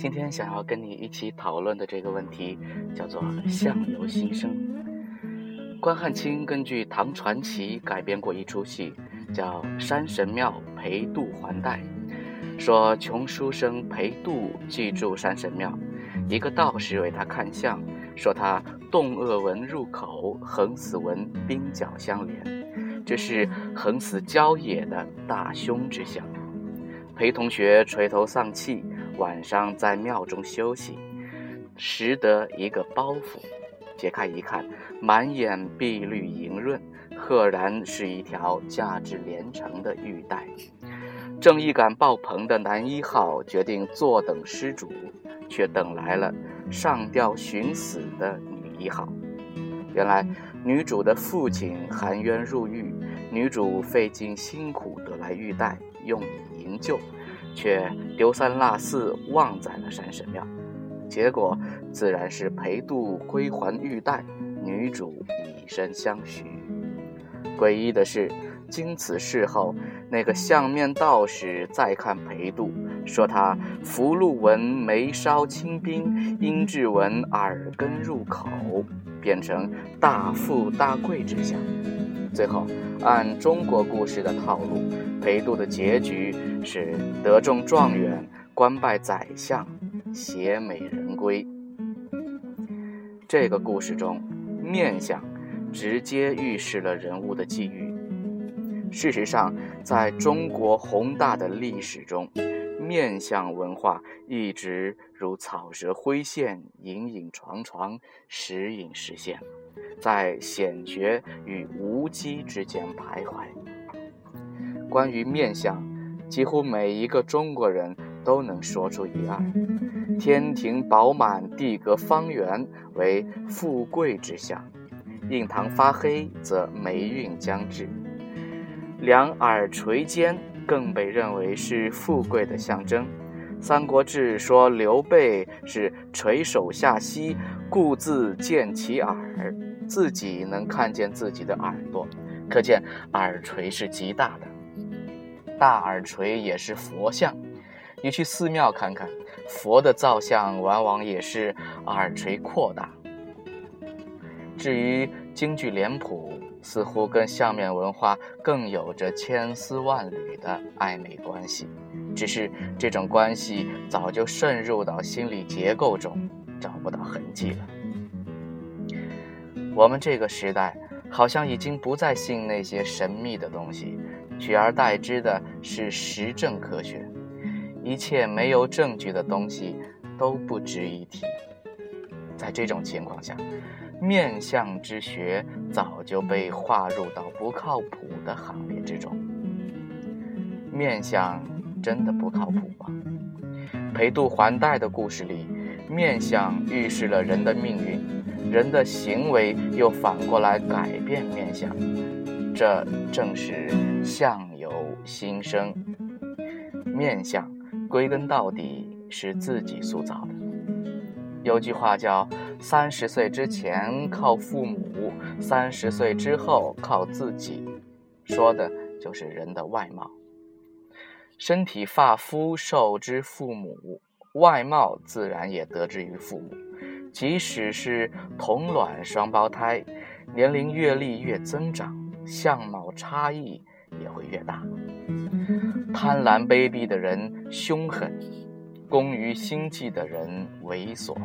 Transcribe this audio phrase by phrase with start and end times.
[0.00, 2.58] 今天想要跟你一起讨论的这个问题
[2.94, 4.50] 叫做“相由心生”。
[5.78, 8.94] 关汉卿根据唐传奇改编过一出戏，
[9.34, 11.82] 叫《山神庙陪度还贷》，
[12.58, 15.78] 说穷书生裴度寄住山神庙，
[16.30, 17.78] 一个道士为他看相，
[18.16, 18.58] 说他
[18.90, 23.46] 动恶纹入口，横死纹冰角相连，这是
[23.76, 26.26] 横死郊野的大凶之相。
[27.14, 28.82] 裴同学垂头丧气，
[29.20, 30.98] 晚上在庙中休息，
[31.76, 33.38] 拾得一个包袱。
[33.98, 34.66] 解开一看，
[34.98, 36.80] 满眼碧绿莹润，
[37.14, 40.48] 赫然是一条价值连城的玉带。
[41.38, 44.90] 正义感爆棚的男一号决定坐等失主，
[45.50, 46.32] 却等来了
[46.70, 49.06] 上吊寻死的女一号。
[49.92, 50.26] 原来
[50.64, 52.94] 女主的父亲含冤入狱，
[53.30, 56.98] 女主费尽辛苦得来玉带，用以营救，
[57.54, 60.46] 却丢三落四忘在了山神庙。
[61.08, 61.58] 结果
[61.92, 64.24] 自然是裴度归还玉带，
[64.62, 66.44] 女主以身相许。
[67.58, 68.30] 诡异的是，
[68.68, 69.74] 经此事后，
[70.08, 72.70] 那个相面道士再看裴度，
[73.04, 78.48] 说他福禄纹眉梢清冰，阴质纹耳根入口，
[79.20, 81.58] 变成大富大贵之相。
[82.32, 82.66] 最后，
[83.02, 84.82] 按中国故事的套路，
[85.20, 89.66] 裴度的结局是得中状元，官拜宰相。
[90.12, 91.46] 携美人归。
[93.28, 94.20] 这个故事中，
[94.60, 95.22] 面相
[95.72, 97.94] 直接预示了人物的际遇。
[98.90, 102.28] 事实上，在中国宏大的历史中，
[102.80, 109.38] 面相文化一直如草蛇灰线，隐隐幢幢，时隐时现，
[110.00, 113.44] 在显绝与无稽之间徘徊。
[114.88, 115.80] 关于面相，
[116.28, 117.96] 几乎每一个中国人。
[118.22, 119.42] 都能说出一二。
[120.18, 124.60] 天庭饱满，地阁方圆，为富贵之相；
[125.30, 127.88] 印堂发黑，则霉运将至。
[129.00, 130.38] 两耳垂肩，
[130.70, 133.04] 更被认为是富贵的象征。
[133.60, 137.36] 《三国志》说刘备是垂手下膝，
[137.68, 139.52] 故自见其耳，
[139.88, 142.06] 自己能看见自己的耳朵，
[142.48, 142.80] 可见
[143.14, 144.46] 耳垂是极大的。
[145.58, 147.36] 大耳垂也是佛像。
[148.00, 149.08] 你去寺庙看看，
[149.48, 151.52] 佛的造像往往也是
[151.86, 152.88] 耳垂扩大。
[154.60, 161.66] 至于京剧脸谱，似乎跟相面文化更有着千丝万缕的暧昧关系，
[162.14, 166.28] 只是这种关系早就渗入到心理结构中，
[166.60, 167.66] 找不到痕迹了。
[169.74, 170.76] 我们这个时代
[171.08, 173.98] 好像已经不再信那些神秘的东西，
[174.38, 177.08] 取而代之的是实证科学。
[177.82, 179.74] 一切没有证据的东西
[180.18, 181.24] 都不值一提。
[182.40, 183.36] 在这种情况下，
[184.00, 189.14] 面相之学早就被划入到不靠谱的行列之中。
[190.72, 191.38] 面相
[191.82, 192.86] 真的不靠谱吗？
[193.92, 195.46] 裴度还贷的故事里，
[195.86, 201.70] 面相预示了人的命运，人的行为又反过来改变面相，
[202.54, 203.68] 这正是
[204.02, 204.72] 相由
[205.04, 205.74] 心生。
[206.86, 207.46] 面相。
[207.88, 210.49] 归根到底是自己塑造的。
[211.42, 212.28] 有句话叫
[212.60, 217.64] “三十岁之前靠父母，三十岁之后靠自己”，
[218.24, 218.70] 说的
[219.00, 220.10] 就是人的外貌。
[221.38, 224.00] 身体发肤受之父母，
[224.34, 226.50] 外貌自然也得之于父母。
[227.10, 229.82] 即使是同卵双胞胎，
[230.34, 231.96] 年龄阅历越增长，
[232.26, 233.60] 相貌差异
[234.00, 234.62] 也会越大。
[235.92, 238.12] 贪婪卑鄙的人凶狠，
[238.90, 241.16] 工于心计的人猥琐，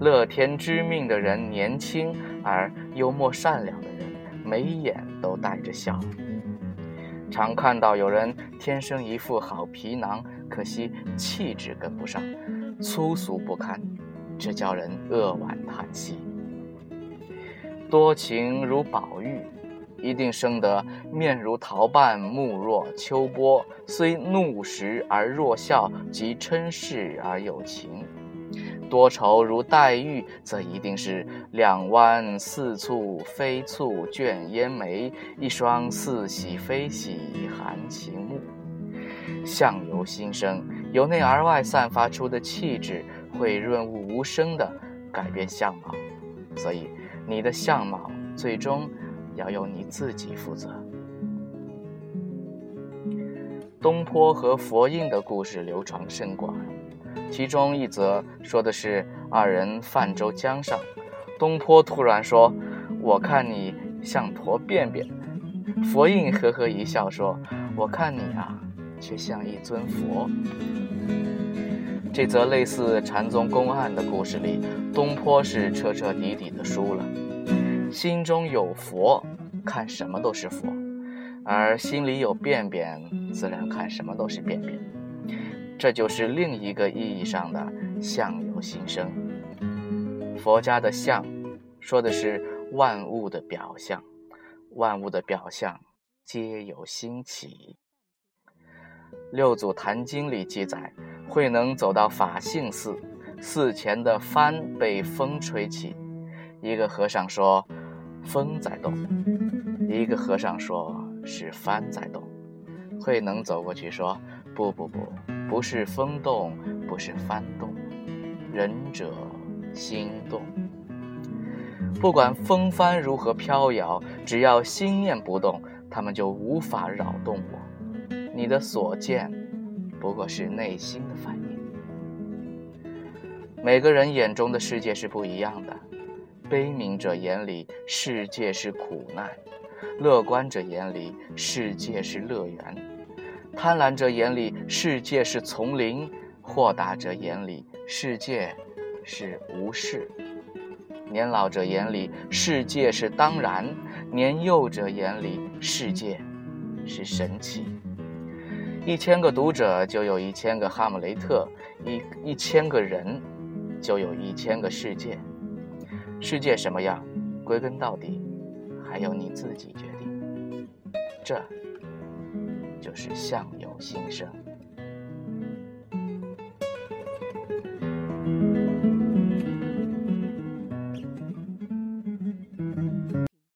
[0.00, 2.12] 乐天知命的人年轻，
[2.42, 4.08] 而幽默善良的人
[4.44, 6.00] 眉眼都带着笑。
[7.30, 12.20] 常看到有人天生一副好皮囊，可惜气质跟不上，
[12.80, 13.80] 粗俗不堪，
[14.36, 16.18] 这叫人扼腕叹息。
[17.88, 19.38] 多情如宝玉。
[20.04, 28.04] 一定生得面如桃瓣，目若秋波，虽怒时而若笑，即嗔视而有情。
[28.90, 35.10] 多愁如黛玉，则一定是两弯似蹙非蹙卷烟眉，
[35.40, 38.38] 一双似喜非喜含情目。
[39.42, 40.62] 相由心生，
[40.92, 43.02] 由内而外散发出的气质，
[43.38, 44.70] 会润物无声地
[45.10, 45.94] 改变相貌。
[46.56, 46.90] 所以，
[47.26, 48.86] 你的相貌最终。
[49.34, 50.68] 要由你自己负责。
[53.80, 56.56] 东坡和佛印的故事流传甚广，
[57.30, 60.78] 其中一则说的是二人泛舟江上，
[61.38, 62.50] 东坡突然说
[63.02, 65.06] ：“我看你像坨便便。”
[65.92, 67.38] 佛印呵呵一笑说
[67.76, 68.58] ：“我看你啊，
[68.98, 70.30] 却像一尊佛。”
[72.10, 74.60] 这则类似禅宗公案的故事里，
[74.94, 77.04] 东坡是彻彻底底的输了。
[77.94, 79.24] 心中有佛，
[79.64, 80.66] 看什么都是佛；
[81.44, 83.00] 而心里有便便，
[83.32, 84.76] 自然看什么都是便便。
[85.78, 89.08] 这就是另一个意义上的相由心生。
[90.36, 91.24] 佛家的相，
[91.78, 94.02] 说的是万物的表象，
[94.72, 95.80] 万物的表象
[96.24, 97.76] 皆有心起。
[99.30, 100.92] 六祖坛经里记载。
[101.26, 102.94] 慧能走到法性寺，
[103.40, 105.96] 寺前的幡被风吹起，
[106.60, 107.66] 一个和尚说
[108.24, 108.92] ：“风在动。”
[109.88, 112.22] 一个和尚说：“是帆在动。”
[113.00, 114.18] 慧能走过去说
[114.54, 114.98] ：“不不不，
[115.48, 116.56] 不是风动，
[116.88, 117.74] 不是帆动，
[118.52, 119.12] 仁者
[119.72, 120.42] 心动。
[122.00, 125.60] 不管风帆如何飘摇，只要心念不动，
[125.90, 127.58] 他们就无法扰动我。
[128.34, 129.30] 你的所见。”
[130.00, 131.58] 不过是内心的反应。
[133.62, 135.74] 每个人眼中的世界是不一样的，
[136.48, 139.30] 悲悯者眼里世界是苦难，
[139.98, 142.58] 乐观者眼里世界是乐园，
[143.56, 146.10] 贪婪者眼里世界是丛林，
[146.42, 148.54] 豁达者眼里世界
[149.02, 150.06] 是无事，
[151.10, 153.74] 年老者眼里世界是当然，
[154.12, 156.20] 年幼者眼里世界
[156.86, 157.64] 是神奇。
[158.84, 161.48] 一千个读者就有一千个哈姆雷特，
[161.86, 163.18] 一一千个人
[163.80, 165.18] 就有一千个世界。
[166.24, 167.04] 世界什么样，
[167.44, 168.22] 归根到底
[168.82, 170.66] 还由你自己决定。
[171.22, 171.38] 这
[172.80, 174.26] 就是相由心生。